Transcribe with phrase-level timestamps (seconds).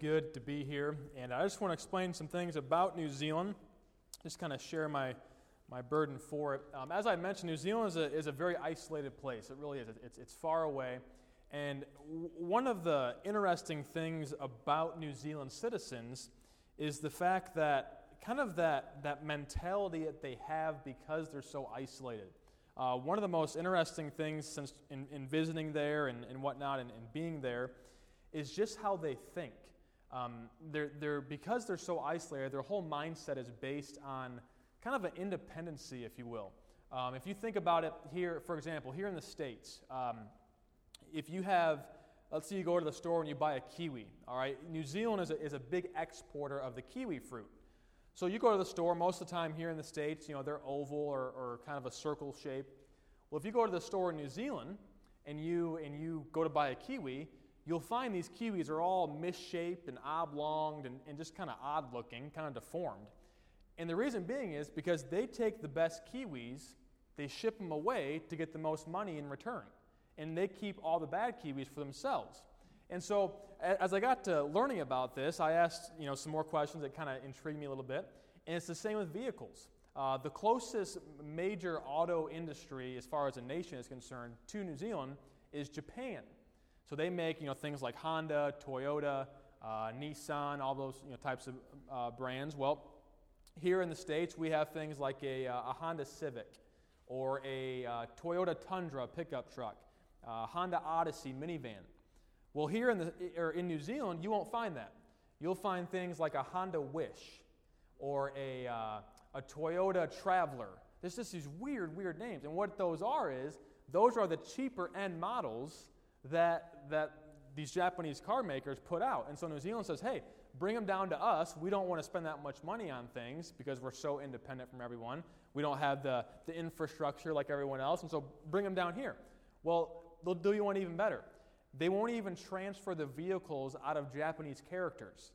[0.00, 0.96] good to be here.
[1.16, 3.56] And I just want to explain some things about New Zealand,
[4.22, 5.14] just kind of share my,
[5.68, 6.60] my burden for it.
[6.72, 9.50] Um, as I mentioned, New Zealand is a, is a very isolated place.
[9.50, 9.88] It really is.
[10.04, 10.98] It's, it's far away.
[11.50, 16.30] And w- one of the interesting things about New Zealand citizens
[16.78, 21.68] is the fact that kind of that, that mentality that they have because they're so
[21.74, 22.28] isolated.
[22.76, 26.78] Uh, one of the most interesting things since in, in visiting there and, and whatnot
[26.78, 27.72] and, and being there
[28.32, 29.54] is just how they think.
[30.10, 34.40] Um, they're, they're, because they're so isolated, their whole mindset is based on
[34.82, 36.52] kind of an independency, if you will.
[36.90, 40.20] Um, if you think about it here, for example, here in the States, um,
[41.12, 41.86] if you have,
[42.32, 44.56] let's say you go to the store and you buy a kiwi, all right?
[44.70, 47.48] New Zealand is a, is a big exporter of the kiwi fruit.
[48.14, 50.34] So you go to the store, most of the time here in the States, you
[50.34, 52.66] know, they're oval or, or kind of a circle shape.
[53.30, 54.78] Well, if you go to the store in New Zealand
[55.26, 57.28] and you, and you go to buy a kiwi,
[57.68, 61.92] you'll find these kiwis are all misshaped and oblonged and, and just kind of odd
[61.92, 63.06] looking, kind of deformed.
[63.76, 66.74] And the reason being is because they take the best kiwis,
[67.16, 69.64] they ship them away to get the most money in return.
[70.16, 72.42] And they keep all the bad kiwis for themselves.
[72.90, 76.44] And so, as I got to learning about this, I asked you know, some more
[76.44, 78.08] questions that kind of intrigued me a little bit.
[78.46, 79.68] And it's the same with vehicles.
[79.94, 84.76] Uh, the closest major auto industry, as far as a nation is concerned, to New
[84.76, 85.16] Zealand
[85.52, 86.22] is Japan.
[86.88, 89.26] So they make you know things like Honda, Toyota,
[89.62, 91.54] uh, Nissan, all those you know, types of
[91.92, 92.56] uh, brands.
[92.56, 92.82] Well,
[93.60, 96.48] here in the states we have things like a, uh, a Honda Civic
[97.06, 99.76] or a uh, Toyota Tundra pickup truck,
[100.26, 101.84] uh, Honda Odyssey minivan.
[102.54, 104.92] Well, here in, the, or in New Zealand you won't find that.
[105.40, 107.42] You'll find things like a Honda Wish
[107.98, 110.70] or a, a Toyota Traveler.
[111.02, 112.44] There's just these weird, weird names.
[112.44, 113.58] And what those are is
[113.92, 115.88] those are the cheaper end models
[116.30, 117.12] that, that
[117.54, 119.26] these Japanese car makers put out.
[119.28, 120.22] And so New Zealand says, hey,
[120.58, 121.54] bring them down to us.
[121.60, 124.80] We don't want to spend that much money on things because we're so independent from
[124.80, 125.22] everyone.
[125.54, 128.02] We don't have the, the infrastructure like everyone else.
[128.02, 129.16] And so bring them down here.
[129.62, 131.22] Well, they'll do you one even better.
[131.76, 135.32] They won't even transfer the vehicles out of Japanese characters.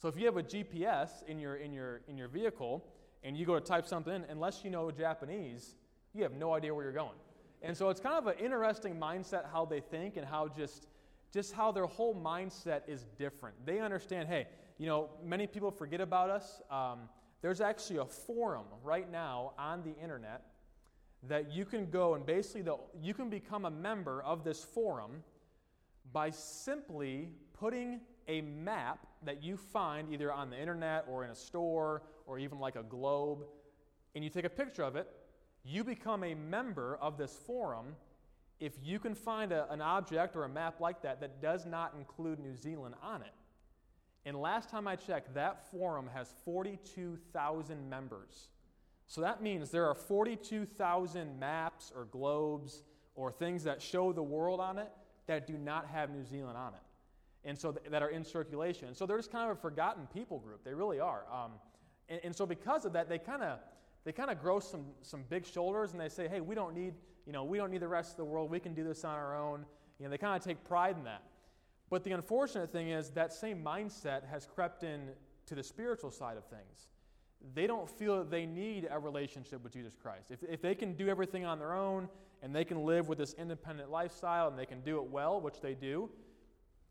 [0.00, 2.84] So if you have a GPS in your, in your, in your vehicle
[3.22, 5.76] and you go to type something in, unless you know Japanese,
[6.12, 7.16] you have no idea where you're going.
[7.64, 10.86] And so it's kind of an interesting mindset how they think and how just
[11.32, 13.56] just how their whole mindset is different.
[13.66, 14.46] They understand, hey,
[14.78, 16.62] you know, many people forget about us.
[16.70, 17.08] Um,
[17.42, 20.42] there's actually a forum right now on the internet
[21.24, 25.24] that you can go and basically the, you can become a member of this forum
[26.12, 31.34] by simply putting a map that you find either on the internet or in a
[31.34, 33.44] store or even like a globe,
[34.14, 35.08] and you take a picture of it
[35.64, 37.96] you become a member of this forum
[38.60, 41.94] if you can find a, an object or a map like that that does not
[41.98, 43.32] include New Zealand on it.
[44.26, 48.48] And last time I checked, that forum has 42,000 members.
[49.06, 52.82] So that means there are 42,000 maps or globes
[53.14, 54.90] or things that show the world on it
[55.26, 56.80] that do not have New Zealand on it.
[57.44, 58.94] And so th- that are in circulation.
[58.94, 60.64] So they're just kind of a forgotten people group.
[60.64, 61.24] They really are.
[61.30, 61.52] Um,
[62.08, 63.58] and, and so because of that, they kind of
[64.04, 66.94] they kind of grow some, some big shoulders and they say, hey, we don't need,
[67.26, 68.50] you know, we don't need the rest of the world.
[68.50, 69.64] We can do this on our own.
[69.98, 71.22] You know, they kind of take pride in that.
[71.90, 75.10] But the unfortunate thing is that same mindset has crept in
[75.46, 76.88] to the spiritual side of things.
[77.54, 80.30] They don't feel that they need a relationship with Jesus Christ.
[80.30, 82.08] If, if they can do everything on their own
[82.42, 85.60] and they can live with this independent lifestyle and they can do it well, which
[85.60, 86.10] they do,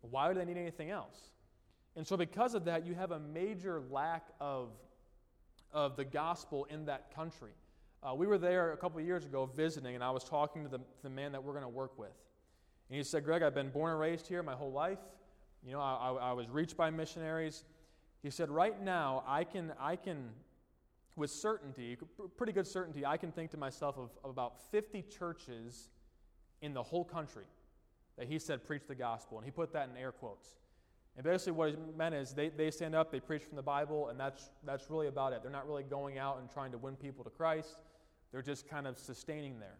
[0.02, 1.31] why would they need anything else?
[1.96, 4.69] And so, because of that, you have a major lack of
[5.73, 7.51] of the gospel in that country.
[8.01, 10.79] Uh, we were there a couple years ago visiting, and I was talking to the,
[11.03, 12.11] the man that we're going to work with.
[12.89, 15.00] And he said, Greg, I've been born and raised here my whole life.
[15.66, 17.63] You know, I, I, I was reached by missionaries.
[18.22, 20.29] He said, right now, I can, I can,
[21.16, 21.97] with certainty,
[22.38, 25.90] pretty good certainty, I can think to myself of, of about 50 churches
[26.61, 27.45] in the whole country
[28.17, 29.38] that he said preach the gospel.
[29.38, 30.47] And he put that in air quotes.
[31.16, 34.09] And basically, what it meant is they, they stand up, they preach from the Bible,
[34.09, 35.43] and that's, that's really about it.
[35.43, 37.78] They're not really going out and trying to win people to Christ,
[38.32, 39.78] they're just kind of sustaining there.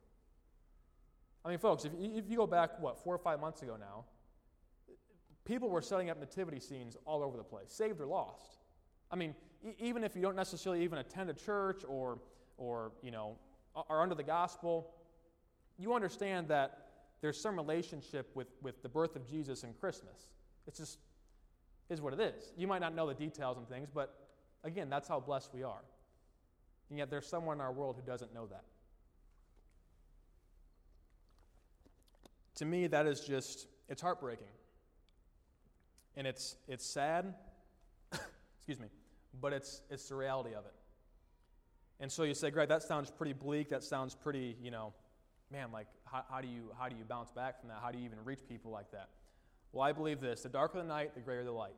[1.46, 4.06] I mean, folks, if, if you go back, what, four or five months ago now,
[5.46, 8.60] people were setting up nativity scenes all over the place, saved or lost.
[9.10, 9.34] I mean,
[9.66, 12.20] e- even if you don't necessarily even attend a church or,
[12.58, 13.38] or you know,
[13.76, 14.92] are under the gospel,
[15.80, 16.88] you understand that
[17.22, 20.28] there's some relationship with, with the birth of Jesus and Christmas.
[20.68, 21.00] It's just
[21.90, 22.52] is what it is.
[22.56, 24.16] You might not know the details and things, but
[24.64, 25.82] again, that's how blessed we are.
[26.90, 28.64] And yet there's someone in our world who doesn't know that.
[32.56, 34.48] To me, that is just, it's heartbreaking.
[36.16, 37.34] And it's, it's sad,
[38.58, 38.88] excuse me,
[39.40, 40.74] but it's, it's the reality of it.
[42.00, 43.70] And so you say, Greg, that sounds pretty bleak.
[43.70, 44.94] That sounds pretty, you know,
[45.52, 47.80] man, like, how, how, do you, how do you bounce back from that?
[47.82, 49.10] How do you even reach people like that?
[49.72, 51.76] Well, I believe this the darker the night, the greater the light.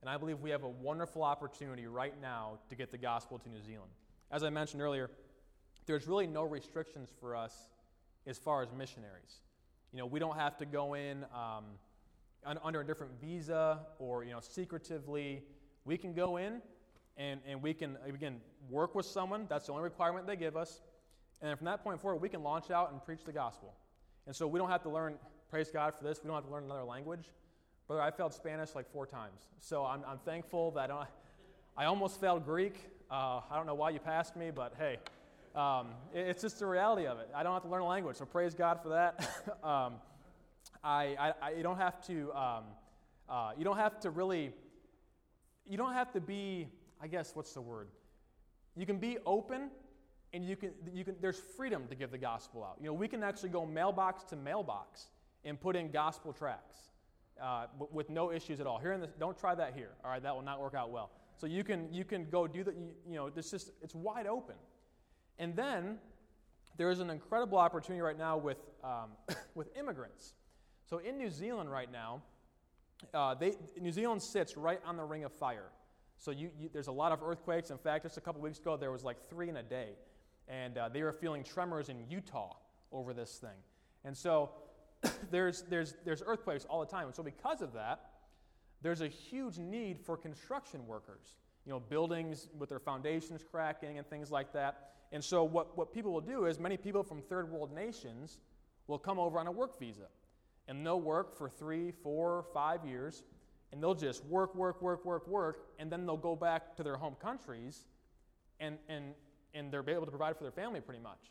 [0.00, 3.48] And I believe we have a wonderful opportunity right now to get the gospel to
[3.48, 3.90] New Zealand.
[4.30, 5.10] As I mentioned earlier,
[5.86, 7.54] there's really no restrictions for us
[8.26, 9.40] as far as missionaries.
[9.92, 11.64] You know, we don't have to go in um,
[12.62, 15.42] under a different visa or, you know, secretively.
[15.84, 16.60] We can go in
[17.16, 19.46] and, and we can, again, work with someone.
[19.48, 20.82] That's the only requirement they give us.
[21.44, 23.74] And then from that point forward, we can launch out and preach the gospel.
[24.26, 25.16] And so we don't have to learn,
[25.50, 27.26] praise God for this, we don't have to learn another language.
[27.86, 29.42] Brother, I failed Spanish like four times.
[29.60, 31.04] So I'm, I'm thankful that I,
[31.76, 32.88] I almost failed Greek.
[33.10, 34.96] Uh, I don't know why you passed me, but hey,
[35.54, 37.28] um, it, it's just the reality of it.
[37.34, 39.28] I don't have to learn a language, so praise God for that.
[39.62, 39.96] um,
[40.82, 42.64] I, I, I, you don't have to, um,
[43.28, 44.50] uh, you don't have to really,
[45.68, 46.68] you don't have to be,
[47.02, 47.88] I guess, what's the word?
[48.76, 49.68] You can be open
[50.34, 52.76] and you can, you can, there's freedom to give the gospel out.
[52.80, 55.06] You know, we can actually go mailbox to mailbox
[55.44, 56.78] and put in gospel tracts
[57.40, 58.78] uh, with no issues at all.
[58.78, 59.90] Here in this, don't try that here.
[60.04, 61.10] All right, that will not work out well.
[61.36, 62.74] So you can you can go do that.
[62.74, 64.54] You, you know, it's just it's wide open.
[65.38, 65.98] And then
[66.76, 69.10] there is an incredible opportunity right now with um,
[69.54, 70.34] with immigrants.
[70.88, 72.22] So in New Zealand right now,
[73.12, 75.70] uh, they, New Zealand sits right on the ring of fire.
[76.18, 77.70] So you, you, there's a lot of earthquakes.
[77.70, 79.90] In fact, just a couple weeks ago, there was like three in a day,
[80.48, 82.56] and uh, they were feeling tremors in Utah
[82.92, 83.58] over this thing.
[84.04, 84.50] And so
[85.30, 87.06] there's, there's, there's earthquakes all the time.
[87.06, 88.10] And so, because of that,
[88.82, 91.36] there's a huge need for construction workers.
[91.64, 94.90] You know, buildings with their foundations cracking and things like that.
[95.12, 98.40] And so, what, what people will do is many people from third world nations
[98.86, 100.08] will come over on a work visa.
[100.68, 103.24] And they'll work for three, four, five years.
[103.72, 106.96] and they'll just work, work, work, work, work, and then they'll go back to their
[106.96, 107.86] home countries
[108.60, 109.14] and, and,
[109.54, 111.30] and they're able to provide for their family pretty much.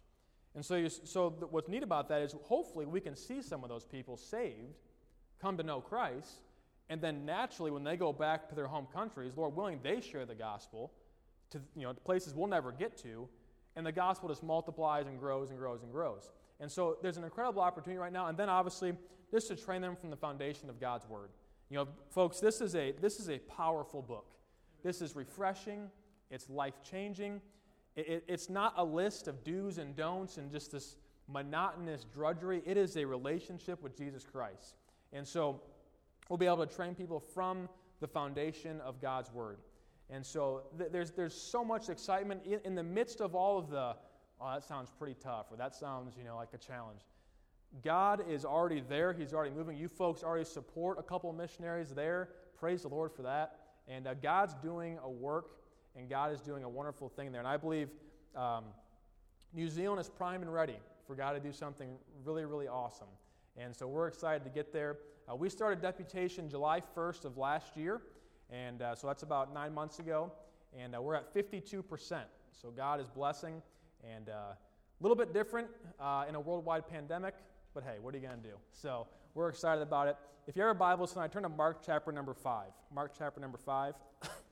[0.55, 3.69] And so, you, so what's neat about that is hopefully we can see some of
[3.69, 4.77] those people saved,
[5.41, 6.41] come to know Christ,
[6.89, 10.25] and then naturally when they go back to their home countries, Lord willing, they share
[10.25, 10.91] the gospel
[11.51, 13.27] to you know, places we'll never get to,
[13.75, 16.31] and the gospel just multiplies and grows and grows and grows.
[16.59, 18.93] And so there's an incredible opportunity right now, and then obviously
[19.31, 21.29] just to train them from the foundation of God's word.
[21.69, 24.35] You know, folks, this is a this is a powerful book.
[24.83, 25.89] This is refreshing.
[26.29, 27.41] It's life changing.
[27.95, 30.97] It, it, it's not a list of do's and don'ts and just this
[31.27, 32.61] monotonous drudgery.
[32.65, 34.75] It is a relationship with Jesus Christ.
[35.11, 35.61] And so
[36.29, 37.69] we'll be able to train people from
[37.99, 39.57] the foundation of God's Word.
[40.09, 43.95] And so th- there's, there's so much excitement in, the midst of all of the,
[44.41, 47.01] oh, that sounds pretty tough, or that sounds, you know, like a challenge.
[47.83, 49.13] God is already there.
[49.13, 49.77] He's already moving.
[49.77, 52.29] You folks already support a couple missionaries there.
[52.59, 53.59] Praise the Lord for that.
[53.87, 55.62] And uh, God's doing a work
[55.95, 57.39] and God is doing a wonderful thing there.
[57.39, 57.89] And I believe
[58.35, 58.65] um,
[59.53, 63.07] New Zealand is prime and ready for God to do something really, really awesome.
[63.57, 64.97] And so we're excited to get there.
[65.29, 68.01] Uh, we started deputation July 1st of last year,
[68.49, 70.31] and uh, so that's about nine months ago.
[70.77, 72.21] And uh, we're at 52%.
[72.51, 73.61] So God is blessing,
[74.03, 74.57] and uh, a
[75.01, 75.67] little bit different
[75.99, 77.35] uh, in a worldwide pandemic,
[77.73, 78.55] but hey, what are you going to do?
[78.71, 80.17] So we're excited about it.
[80.47, 82.65] If you have a Bible tonight, turn to Mark chapter number 5.
[82.93, 83.93] Mark chapter number 5.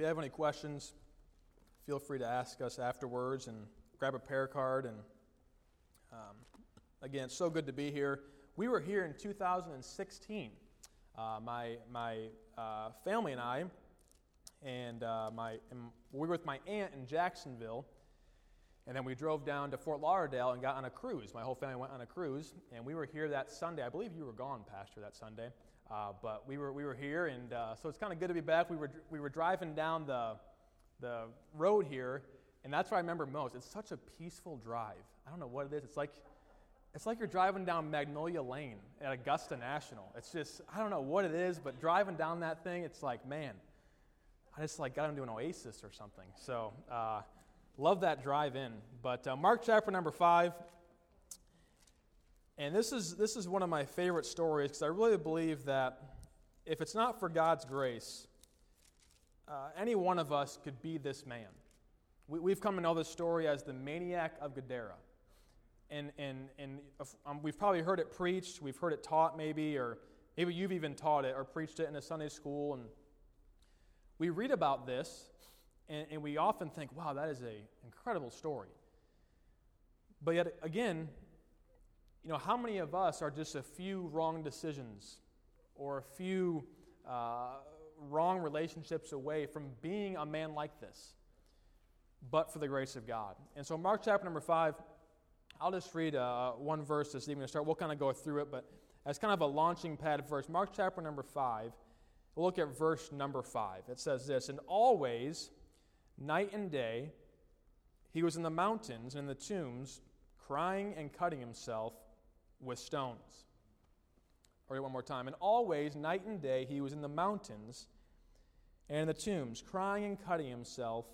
[0.00, 0.94] you have any questions,
[1.84, 3.66] feel free to ask us afterwards and
[3.98, 4.86] grab a prayer card.
[4.86, 4.96] And
[6.10, 6.36] um,
[7.02, 8.20] again, so good to be here.
[8.56, 10.50] We were here in 2016.
[11.18, 12.16] Uh, my my
[12.56, 13.64] uh, family and I,
[14.62, 15.80] and uh, my and
[16.12, 17.84] we were with my aunt in Jacksonville,
[18.86, 21.34] and then we drove down to Fort Lauderdale and got on a cruise.
[21.34, 23.82] My whole family went on a cruise, and we were here that Sunday.
[23.82, 25.50] I believe you were gone, Pastor, that Sunday.
[25.90, 28.34] Uh, but we were, we were here, and uh, so it's kind of good to
[28.34, 28.70] be back.
[28.70, 30.36] We were, we were driving down the,
[31.00, 31.22] the
[31.56, 32.22] road here,
[32.62, 33.56] and that's what I remember most.
[33.56, 35.02] It's such a peaceful drive.
[35.26, 35.82] I don't know what it is.
[35.82, 36.12] It's like,
[36.94, 40.12] it's like you're driving down Magnolia Lane at Augusta National.
[40.16, 43.26] It's just, I don't know what it is, but driving down that thing, it's like,
[43.26, 43.54] man,
[44.56, 46.26] I just like got into an oasis or something.
[46.36, 47.22] So, uh,
[47.78, 48.72] love that drive in.
[49.02, 50.52] But uh, Mark chapter number five,
[52.60, 55.98] and this is, this is one of my favorite stories because I really believe that
[56.66, 58.26] if it's not for God's grace,
[59.48, 61.48] uh, any one of us could be this man.
[62.28, 64.96] We, have come to know this story as the maniac of Gadara.
[65.90, 66.80] And, and, and
[67.24, 69.96] um, we've probably heard it preached, we've heard it taught maybe, or
[70.36, 72.74] maybe you've even taught it or preached it in a Sunday school.
[72.74, 72.84] And
[74.18, 75.30] we read about this,
[75.88, 77.52] and, and we often think, wow, that is an
[77.86, 78.68] incredible story.
[80.22, 81.08] But yet, again,
[82.24, 85.16] you know, how many of us are just a few wrong decisions
[85.74, 86.64] or a few
[87.08, 87.54] uh,
[88.10, 91.14] wrong relationships away from being a man like this,
[92.30, 93.36] but for the grace of God?
[93.56, 94.74] And so, Mark chapter number five,
[95.60, 97.64] I'll just read uh, one verse this evening to start.
[97.64, 98.70] We'll kind of go through it, but
[99.06, 101.72] as kind of a launching pad verse, Mark chapter number five,
[102.34, 103.82] we'll look at verse number five.
[103.88, 105.50] It says this And always,
[106.18, 107.12] night and day,
[108.12, 110.02] he was in the mountains and in the tombs,
[110.38, 111.94] crying and cutting himself
[112.60, 113.44] with stones.
[114.68, 115.26] I'll read one more time.
[115.26, 117.86] And always, night and day, he was in the mountains
[118.88, 121.06] and in the tombs, crying and cutting himself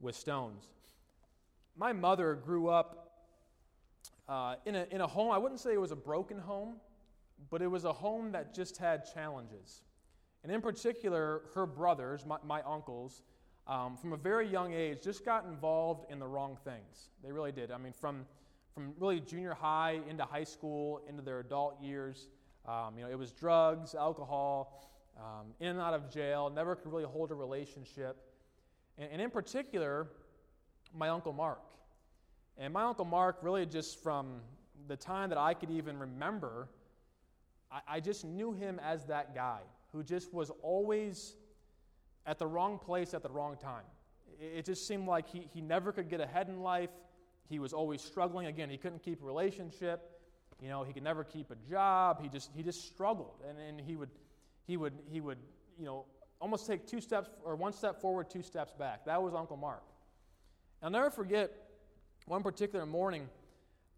[0.00, 0.68] with stones.
[1.76, 3.10] My mother grew up
[4.28, 6.76] uh, in, a, in a home, I wouldn't say it was a broken home,
[7.50, 9.82] but it was a home that just had challenges.
[10.44, 13.22] And in particular, her brothers, my, my uncles,
[13.66, 17.10] um, from a very young age, just got involved in the wrong things.
[17.24, 17.70] They really did.
[17.70, 18.24] I mean, from
[18.74, 22.28] from really junior high into high school into their adult years.
[22.66, 26.90] Um, you know, it was drugs, alcohol, um, in and out of jail, never could
[26.90, 28.16] really hold a relationship.
[28.98, 30.06] And, and, in particular,
[30.94, 31.60] my Uncle Mark.
[32.56, 34.40] And my Uncle Mark, really just from
[34.88, 36.68] the time that I could even remember,
[37.70, 39.60] I, I just knew him as that guy
[39.92, 41.34] who just was always
[42.26, 43.84] at the wrong place at the wrong time.
[44.40, 46.90] It, it just seemed like he, he never could get ahead in life.
[47.50, 48.46] He was always struggling.
[48.46, 50.00] Again, he couldn't keep a relationship.
[50.62, 52.22] You know, he could never keep a job.
[52.22, 53.42] He just he just struggled.
[53.46, 54.10] And, and he would
[54.66, 55.38] he would he would,
[55.78, 56.06] you know,
[56.40, 59.04] almost take two steps or one step forward, two steps back.
[59.04, 59.82] That was Uncle Mark.
[60.82, 61.50] I'll never forget
[62.26, 63.28] one particular morning,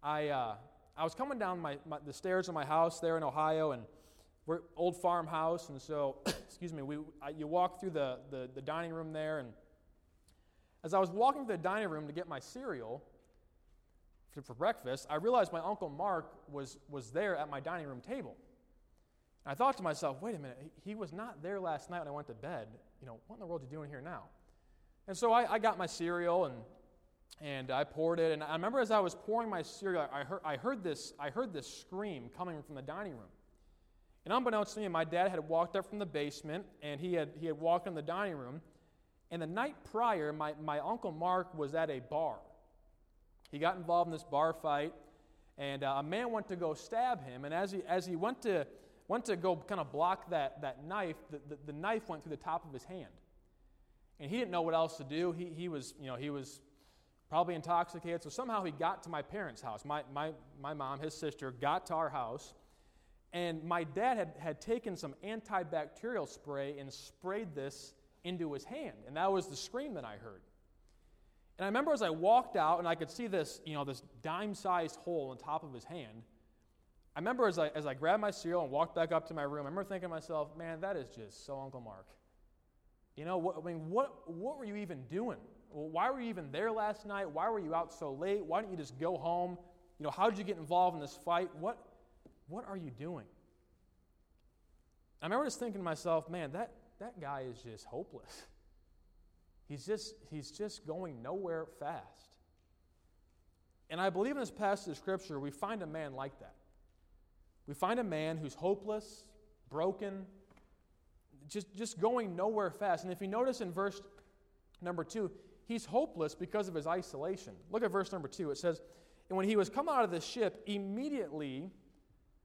[0.01, 0.55] I uh,
[0.97, 3.83] I was coming down my, my, the stairs of my house there in Ohio, and
[4.45, 8.61] we're old farmhouse, and so excuse me, we I, you walk through the, the the
[8.61, 9.49] dining room there, and
[10.83, 13.03] As I was walking to the dining room to get my cereal
[14.41, 18.35] for, breakfast, I realized my Uncle Mark was, was there at my dining room table.
[19.45, 22.07] And I thought to myself, wait a minute, he was not there last night when
[22.07, 22.67] I went to bed.
[23.01, 24.23] You know, what in the world are you doing here now?
[25.07, 26.55] And so I, I got my cereal and
[27.41, 28.31] and I poured it.
[28.31, 31.29] And I remember as I was pouring my cereal, I heard, I heard, this, I
[31.29, 33.29] heard this scream coming from the dining room.
[34.25, 37.31] And unbeknownst to me, my dad had walked up from the basement and he had,
[37.39, 38.61] he had walked in the dining room.
[39.31, 42.37] And the night prior, my, my uncle Mark was at a bar.
[43.53, 44.95] He got involved in this bar fight,
[45.59, 47.45] and uh, a man went to go stab him.
[47.45, 48.65] And as he, as he went, to,
[49.07, 52.31] went to go kind of block that, that knife, the, the, the knife went through
[52.31, 53.11] the top of his hand.
[54.19, 55.33] And he didn't know what else to do.
[55.33, 56.61] He, he, was, you know, he was
[57.29, 58.23] probably intoxicated.
[58.23, 59.85] So somehow he got to my parents' house.
[59.85, 62.55] My, my, my mom, his sister, got to our house.
[63.33, 67.93] And my dad had, had taken some antibacterial spray and sprayed this
[68.23, 68.97] into his hand.
[69.05, 70.41] And that was the scream that I heard.
[71.57, 74.01] And I remember as I walked out and I could see this, you know, this
[74.21, 76.23] dime-sized hole on top of his hand.
[77.15, 79.43] I remember as I, as I grabbed my cereal and walked back up to my
[79.43, 82.07] room, I remember thinking to myself, man, that is just so Uncle Mark.
[83.15, 85.37] You know, what, I mean, what, what were you even doing?
[85.71, 87.29] Well, why were you even there last night?
[87.29, 88.43] Why were you out so late?
[88.43, 89.57] Why didn't you just go home?
[89.99, 91.49] You know, how did you get involved in this fight?
[91.59, 91.77] What,
[92.47, 93.25] what are you doing?
[95.21, 98.43] I remember just thinking to myself, man, that, that guy is just hopeless.
[99.73, 102.29] He's just, he's just going nowhere fast.
[103.89, 106.53] And I believe in this passage of Scripture, we find a man like that.
[107.65, 109.23] We find a man who's hopeless,
[109.71, 110.27] broken,
[111.49, 113.03] just, just going nowhere fast.
[113.03, 113.99] And if you notice in verse
[114.79, 115.31] number two,
[115.65, 117.53] he's hopeless because of his isolation.
[117.71, 118.51] Look at verse number two.
[118.51, 118.79] It says,
[119.27, 121.71] And when he was come out of the ship, immediately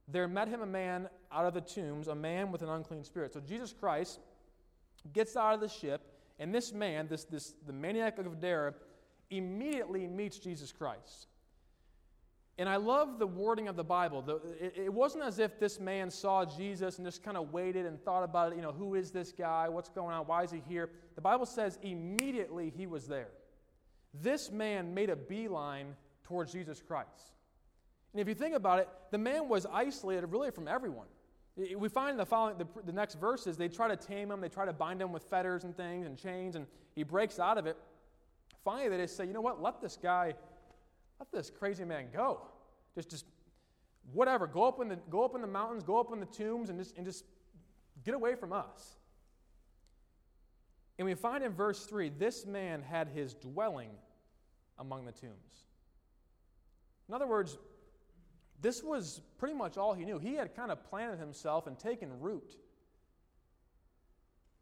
[0.07, 3.33] there met him a man out of the tombs, a man with an unclean spirit.
[3.33, 4.19] So Jesus Christ
[5.13, 6.08] gets out of the ship,
[6.39, 8.73] and this man, this, this the maniac of Gadara,
[9.29, 11.27] immediately meets Jesus Christ.
[12.57, 14.21] And I love the wording of the Bible.
[14.21, 17.85] The, it, it, wasn't as if this man saw Jesus and just kind of waited
[17.85, 18.57] and thought about it.
[18.57, 19.69] You know, who is this guy?
[19.69, 20.25] What's going on?
[20.25, 20.89] Why is he here?
[21.15, 23.29] The Bible says immediately he was there.
[24.13, 27.31] This man made a beeline towards Jesus Christ.
[28.13, 31.07] And if you think about it, the man was isolated really from everyone.
[31.77, 34.47] We find in the following, the, the next verses, they try to tame him, they
[34.47, 37.65] try to bind him with fetters and things and chains, and he breaks out of
[37.65, 37.75] it.
[38.63, 39.61] Finally, they just say, you know what?
[39.61, 40.33] Let this guy
[41.19, 42.41] let this crazy man go.
[42.95, 43.25] Just, just
[44.13, 44.47] whatever.
[44.47, 46.79] Go up in the, go up in the mountains, go up in the tombs, and
[46.79, 47.25] just, and just
[48.05, 48.95] get away from us.
[50.97, 53.91] And we find in verse 3 this man had his dwelling
[54.77, 55.65] among the tombs.
[57.07, 57.57] In other words,
[58.61, 60.19] this was pretty much all he knew.
[60.19, 62.57] He had kind of planted himself and taken root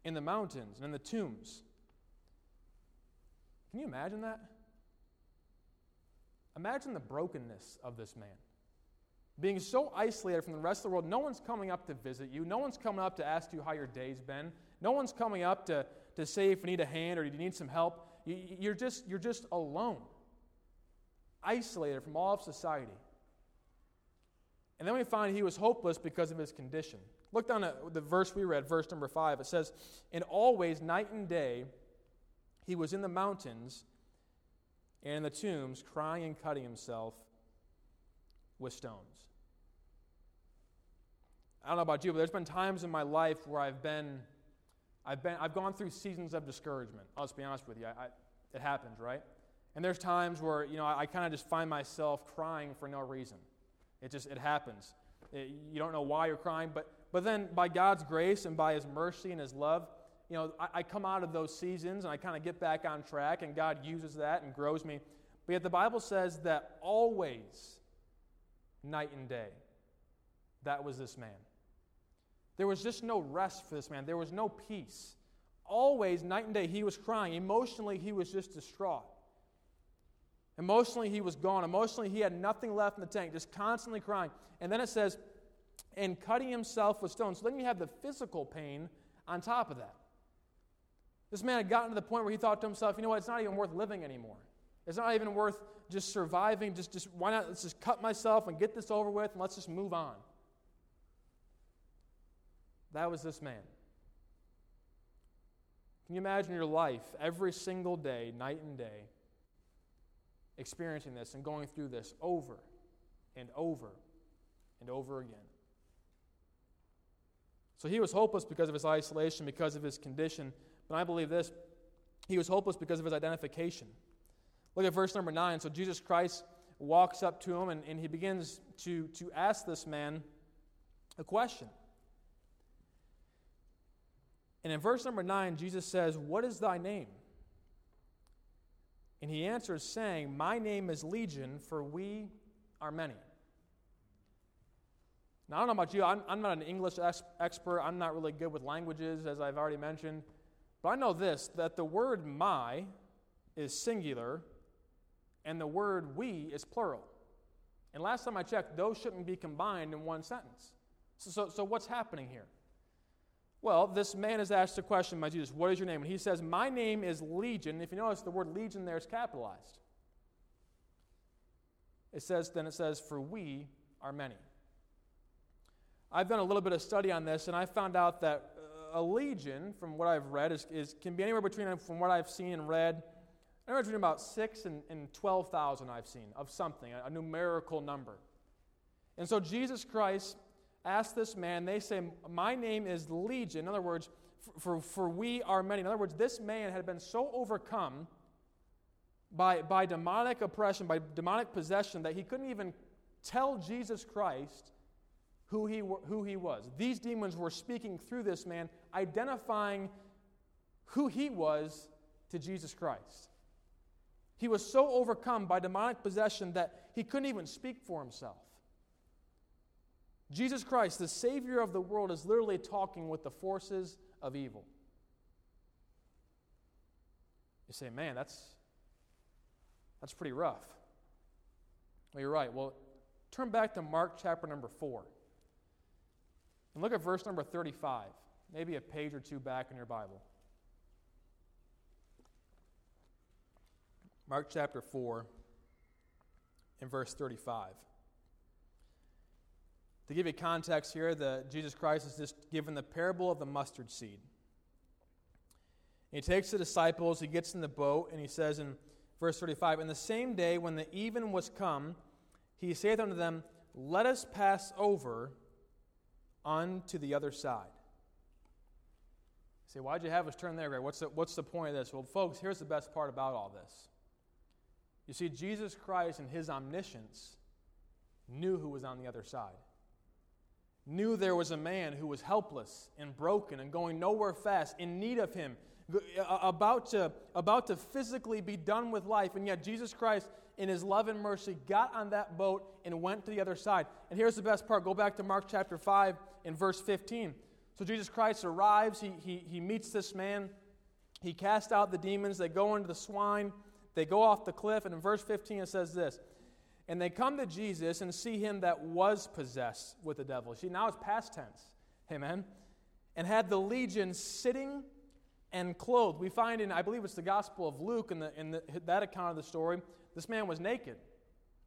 [0.04, 1.62] in the mountains and in the tombs.
[3.70, 4.40] Can you imagine that?
[6.56, 8.28] Imagine the brokenness of this man.
[9.40, 12.30] Being so isolated from the rest of the world, no one's coming up to visit
[12.30, 12.44] you.
[12.44, 14.50] No one's coming up to ask you how your day's been.
[14.80, 17.54] No one's coming up to, to say if you need a hand or you need
[17.54, 18.04] some help.
[18.24, 20.02] You, you're, just, you're just alone,
[21.42, 22.90] isolated from all of society.
[24.78, 27.00] And then we find he was hopeless because of his condition.
[27.32, 29.40] Look down at the verse we read, verse number five.
[29.40, 29.72] It says,
[30.12, 31.64] And always, night and day,
[32.66, 33.84] he was in the mountains
[35.02, 37.14] and in the tombs, crying and cutting himself
[38.58, 39.26] with stones.
[41.64, 44.20] I don't know about you, but there's been times in my life where I've been,
[45.04, 47.06] I've been, I've gone through seasons of discouragement.
[47.16, 47.86] I'll just be honest with you.
[47.86, 48.06] I, I,
[48.54, 49.22] it happens, right?
[49.74, 52.88] And there's times where, you know, I, I kind of just find myself crying for
[52.88, 53.36] no reason.
[54.02, 54.94] It just, it happens.
[55.32, 58.74] It, you don't know why you're crying, but, but then by God's grace and by
[58.74, 59.88] His mercy and His love,
[60.30, 62.84] you know, I, I come out of those seasons and I kind of get back
[62.84, 65.00] on track, and God uses that and grows me.
[65.46, 67.78] But yet the Bible says that always,
[68.84, 69.48] night and day,
[70.64, 71.30] that was this man.
[72.58, 75.14] There was just no rest for this man, there was no peace.
[75.64, 77.34] Always, night and day, he was crying.
[77.34, 79.04] Emotionally, he was just distraught.
[80.58, 81.62] Emotionally, he was gone.
[81.62, 84.30] Emotionally, he had nothing left in the tank, just constantly crying.
[84.60, 85.16] And then it says,
[85.96, 87.38] and cutting himself with stones.
[87.38, 88.88] So then you have the physical pain
[89.26, 89.94] on top of that.
[91.30, 93.18] This man had gotten to the point where he thought to himself, you know what,
[93.18, 94.36] it's not even worth living anymore.
[94.86, 96.74] It's not even worth just surviving.
[96.74, 99.54] Just, just why not let's just cut myself and get this over with and let's
[99.54, 100.14] just move on.
[102.94, 103.60] That was this man.
[106.06, 109.04] Can you imagine your life every single day, night and day,
[110.58, 112.58] experiencing this and going through this over
[113.36, 113.88] and over
[114.80, 115.38] and over again?
[117.78, 120.52] So he was hopeless because of his isolation, because of his condition.
[120.88, 121.52] But I believe this
[122.28, 123.86] he was hopeless because of his identification.
[124.76, 125.60] Look at verse number 9.
[125.60, 126.44] So Jesus Christ
[126.78, 130.22] walks up to him and, and he begins to, to ask this man
[131.18, 131.68] a question.
[134.62, 137.06] And in verse number 9, Jesus says, What is thy name?
[139.20, 142.28] And he answers, saying, My name is Legion, for we
[142.80, 143.14] are many.
[145.48, 147.80] Now, I don't know about you, I'm, I'm not an English ex- expert.
[147.80, 150.22] I'm not really good with languages, as I've already mentioned.
[150.82, 152.84] But I know this that the word my
[153.56, 154.42] is singular
[155.44, 157.02] and the word we is plural.
[157.94, 160.72] And last time I checked, those shouldn't be combined in one sentence.
[161.16, 162.46] So, so, so what's happening here?
[163.60, 166.02] Well, this man is asked a question by Jesus What is your name?
[166.02, 167.80] And he says, My name is Legion.
[167.80, 169.78] If you notice, the word legion there is capitalized.
[172.12, 173.66] It says, then it says, For we
[174.00, 174.34] are many.
[176.10, 178.98] I've done a little bit of study on this, and I found out that uh,
[178.98, 182.30] a legion, from what I've read, is, is, can be anywhere between, from what I've
[182.30, 183.02] seen and read,
[183.66, 188.14] anywhere between about 6 and, and 12,000 I've seen of something, a, a numerical number.
[189.18, 190.36] And so Jesus Christ
[190.88, 193.60] asked this man, they say, My name is Legion.
[193.60, 194.08] In other words,
[194.40, 195.80] for, for, for, we are many.
[195.80, 198.06] In other words, this man had been so overcome
[199.32, 202.72] by, by demonic oppression, by demonic possession, that he couldn't even
[203.22, 204.72] tell Jesus Christ
[205.46, 206.70] who he, who he was.
[206.78, 209.88] These demons were speaking through this man, identifying
[210.86, 211.88] who he was
[212.30, 213.28] to Jesus Christ.
[214.36, 218.36] He was so overcome by demonic possession that he couldn't even speak for himself.
[220.30, 224.64] Jesus Christ, the Savior of the world, is literally talking with the forces of evil.
[227.68, 228.38] You say, man, that's,
[230.00, 230.64] that's pretty rough.
[232.12, 232.52] Well, you're right.
[232.52, 232.74] Well,
[233.30, 235.04] turn back to Mark chapter number 4.
[236.74, 238.04] And look at verse number 35,
[238.52, 240.22] maybe a page or two back in your Bible.
[244.28, 245.26] Mark chapter 4
[246.80, 247.72] and verse 35.
[250.08, 253.46] To give you context here, the, Jesus Christ has just given the parable of the
[253.46, 254.18] mustard seed.
[256.10, 258.74] He takes the disciples, he gets in the boat, and he says in
[259.20, 261.94] verse 35 In the same day when the even was come,
[262.56, 263.44] he saith unto them,
[263.74, 265.32] Let us pass over
[266.42, 267.66] unto the other side.
[269.66, 270.80] You say, why'd you have us turn there, Greg?
[270.80, 271.92] What's the, what's the point of this?
[271.92, 273.88] Well, folks, here's the best part about all this.
[275.06, 277.36] You see, Jesus Christ and his omniscience
[278.30, 279.56] knew who was on the other side
[280.88, 284.98] knew there was a man who was helpless and broken and going nowhere fast, in
[284.98, 285.56] need of him,
[285.94, 289.36] uh, about to, about to physically be done with life.
[289.36, 293.24] And yet, Jesus Christ, in his love and mercy, got on that boat and went
[293.24, 293.86] to the other side.
[294.10, 294.84] And here's the best part.
[294.84, 297.34] Go back to Mark chapter 5 and verse 15.
[297.78, 300.50] So, Jesus Christ arrives, he, he, he meets this man,
[301.22, 303.52] he casts out the demons, they go into the swine,
[303.94, 306.20] they go off the cliff, and in verse 15 it says this
[306.88, 310.54] and they come to Jesus and see him that was possessed with the devil.
[310.54, 311.70] See, now it's past tense.
[312.10, 312.44] Amen.
[313.14, 314.82] And had the legion sitting
[315.52, 316.18] and clothed.
[316.18, 319.02] We find in, I believe it's the Gospel of Luke, in, the, in the, that
[319.02, 319.82] account of the story,
[320.14, 320.96] this man was naked.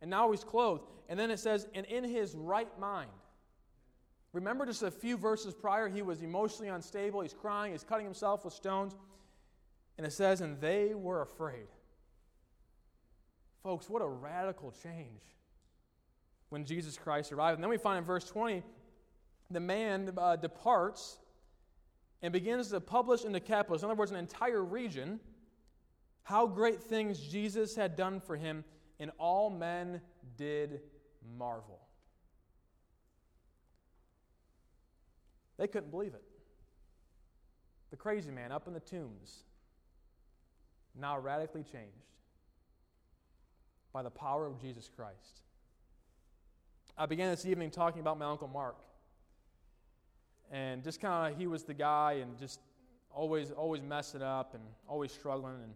[0.01, 0.83] And now he's clothed.
[1.07, 3.11] And then it says, and in his right mind.
[4.33, 7.21] Remember just a few verses prior, he was emotionally unstable.
[7.21, 7.73] He's crying.
[7.73, 8.95] He's cutting himself with stones.
[9.97, 11.67] And it says, and they were afraid.
[13.63, 15.21] Folks, what a radical change
[16.49, 17.55] when Jesus Christ arrived.
[17.55, 18.63] And then we find in verse 20,
[19.51, 21.17] the man uh, departs
[22.21, 25.19] and begins to publish in the Decapolis, in other words, an entire region,
[26.23, 28.63] how great things Jesus had done for him,
[28.99, 30.01] and all men
[30.37, 30.81] did
[31.37, 31.79] marvel.
[35.57, 36.23] They couldn't believe it.
[37.91, 39.43] The crazy man up in the tombs,
[40.95, 42.11] now radically changed
[43.93, 45.41] by the power of Jesus Christ.
[46.97, 48.77] I began this evening talking about my Uncle Mark.
[50.51, 52.59] And just kind of, he was the guy and just
[53.13, 55.55] always, always messing up and always struggling.
[55.63, 55.73] And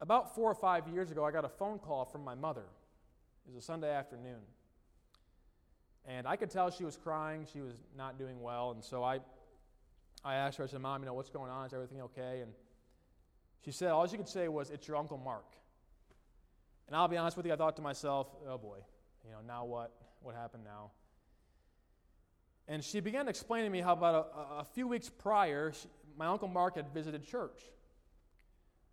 [0.00, 2.64] about four or five years ago, I got a phone call from my mother.
[3.46, 4.40] It was a Sunday afternoon.
[6.06, 7.46] And I could tell she was crying.
[7.52, 8.70] She was not doing well.
[8.70, 9.20] And so I,
[10.24, 11.66] I asked her, I said, Mom, you know, what's going on?
[11.66, 12.40] Is everything okay?
[12.42, 12.52] And
[13.62, 15.44] she said, all she could say was, It's your Uncle Mark.
[16.88, 18.78] And I'll be honest with you, I thought to myself, oh boy,
[19.24, 19.92] you know, now what?
[20.22, 20.90] What happened now?
[22.66, 26.26] And she began explaining to me how about a, a few weeks prior, she, my
[26.26, 27.62] Uncle Mark had visited church.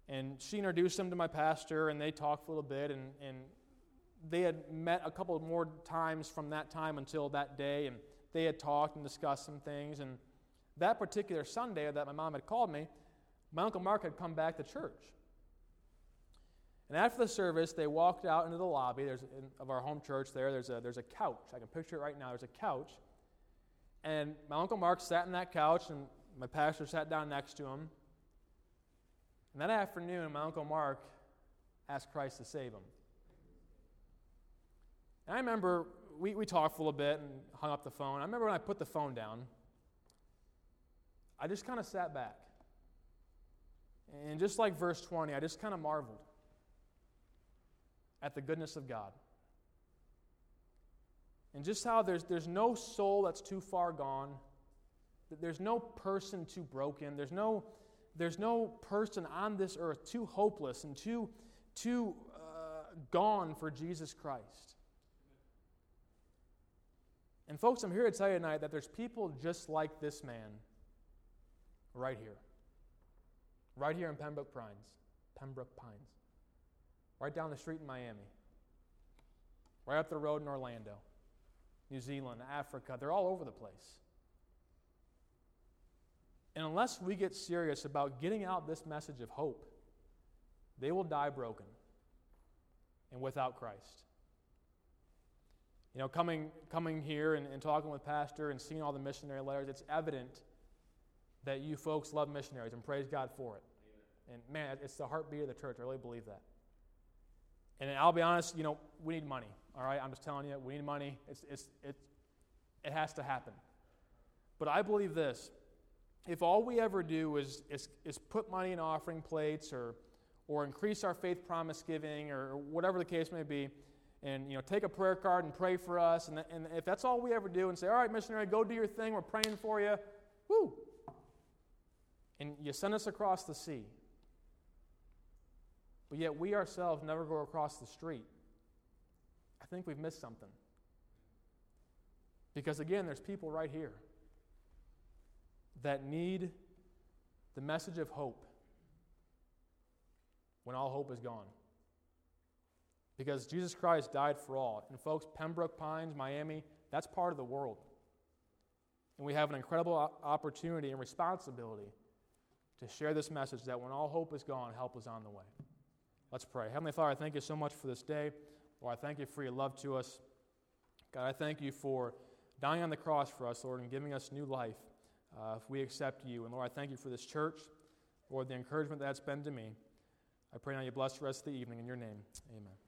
[0.08, 3.38] And she introduced him to my pastor, and they talked a little bit, and, and
[4.30, 7.96] they had met a couple more times from that time until that day, and
[8.34, 10.00] they had talked and discussed some things.
[10.00, 10.18] And
[10.78, 12.88] that particular Sunday that my mom had called me,
[13.52, 15.02] my Uncle Mark had come back to church.
[16.90, 20.02] And after the service, they walked out into the lobby there's, in, of our home
[20.06, 20.52] church there.
[20.52, 21.42] There's a, there's a couch.
[21.54, 22.30] I can picture it right now.
[22.30, 22.92] There's a couch.
[24.04, 26.06] And my Uncle Mark sat in that couch, and
[26.40, 27.90] my pastor sat down next to him.
[29.54, 31.00] And that afternoon, my Uncle Mark
[31.90, 32.84] asked Christ to save him.
[35.28, 35.88] And I remember
[36.20, 38.20] we, we talked for a little bit and hung up the phone.
[38.20, 39.42] I remember when I put the phone down,
[41.40, 42.36] I just kind of sat back.
[44.30, 46.20] And just like verse 20, I just kind of marveled
[48.22, 49.12] at the goodness of God.
[51.54, 54.32] And just how there's, there's no soul that's too far gone,
[55.42, 57.64] there's no person too broken, there's no,
[58.16, 61.30] there's no person on this earth too hopeless and too,
[61.74, 64.76] too uh, gone for Jesus Christ.
[67.48, 70.50] And, folks, I'm here to tell you tonight that there's people just like this man
[71.94, 72.38] right here.
[73.76, 74.88] Right here in Pembroke Pines.
[75.40, 76.15] Pembroke Pines.
[77.20, 78.28] Right down the street in Miami.
[79.86, 80.94] Right up the road in Orlando.
[81.90, 82.98] New Zealand, Africa.
[83.00, 84.00] They're all over the place.
[86.56, 89.66] And unless we get serious about getting out this message of hope,
[90.80, 91.66] they will die broken
[93.12, 94.04] and without Christ.
[95.94, 99.42] You know, coming, coming here and, and talking with Pastor and seeing all the missionary
[99.42, 100.42] letters, it's evident
[101.46, 103.64] that you folks love missionaries and praise God for it.
[104.34, 105.78] And man, it's the heartbeat of the church.
[105.80, 106.42] I really believe that.
[107.80, 109.48] And I'll be honest, you know, we need money.
[109.78, 111.18] All right, I'm just telling you, we need money.
[111.30, 111.96] It's, it's, it,
[112.84, 113.54] it has to happen.
[114.58, 115.52] But I believe this
[116.28, 119.96] if all we ever do is, is, is put money in offering plates or,
[120.48, 123.70] or increase our faith promise giving or whatever the case may be,
[124.24, 126.28] and you know, take a prayer card and pray for us.
[126.28, 128.74] And, and if that's all we ever do and say, all right, missionary, go do
[128.74, 129.96] your thing, we're praying for you,
[130.48, 130.74] whoo.
[132.40, 133.86] And you send us across the sea.
[136.16, 138.24] But yet we ourselves never go across the street.
[139.62, 140.48] I think we've missed something.
[142.54, 143.92] Because again, there's people right here
[145.84, 146.52] that need
[147.56, 148.46] the message of hope
[150.64, 151.48] when all hope is gone.
[153.18, 154.88] Because Jesus Christ died for all.
[154.90, 157.80] And folks, Pembroke Pines, Miami, that's part of the world.
[159.18, 161.92] And we have an incredible opportunity and responsibility
[162.80, 165.44] to share this message that when all hope is gone, help is on the way.
[166.36, 166.68] Let's pray.
[166.68, 168.30] Heavenly Father, I thank you so much for this day.
[168.82, 170.20] Lord, I thank you for your love to us.
[171.14, 172.14] God, I thank you for
[172.60, 174.76] dying on the cross for us, Lord, and giving us new life
[175.38, 176.44] uh, if we accept you.
[176.44, 177.62] And Lord, I thank you for this church,
[178.30, 179.78] Lord, the encouragement that's been to me.
[180.54, 182.18] I pray now you bless the rest of the evening in your name.
[182.52, 182.85] Amen.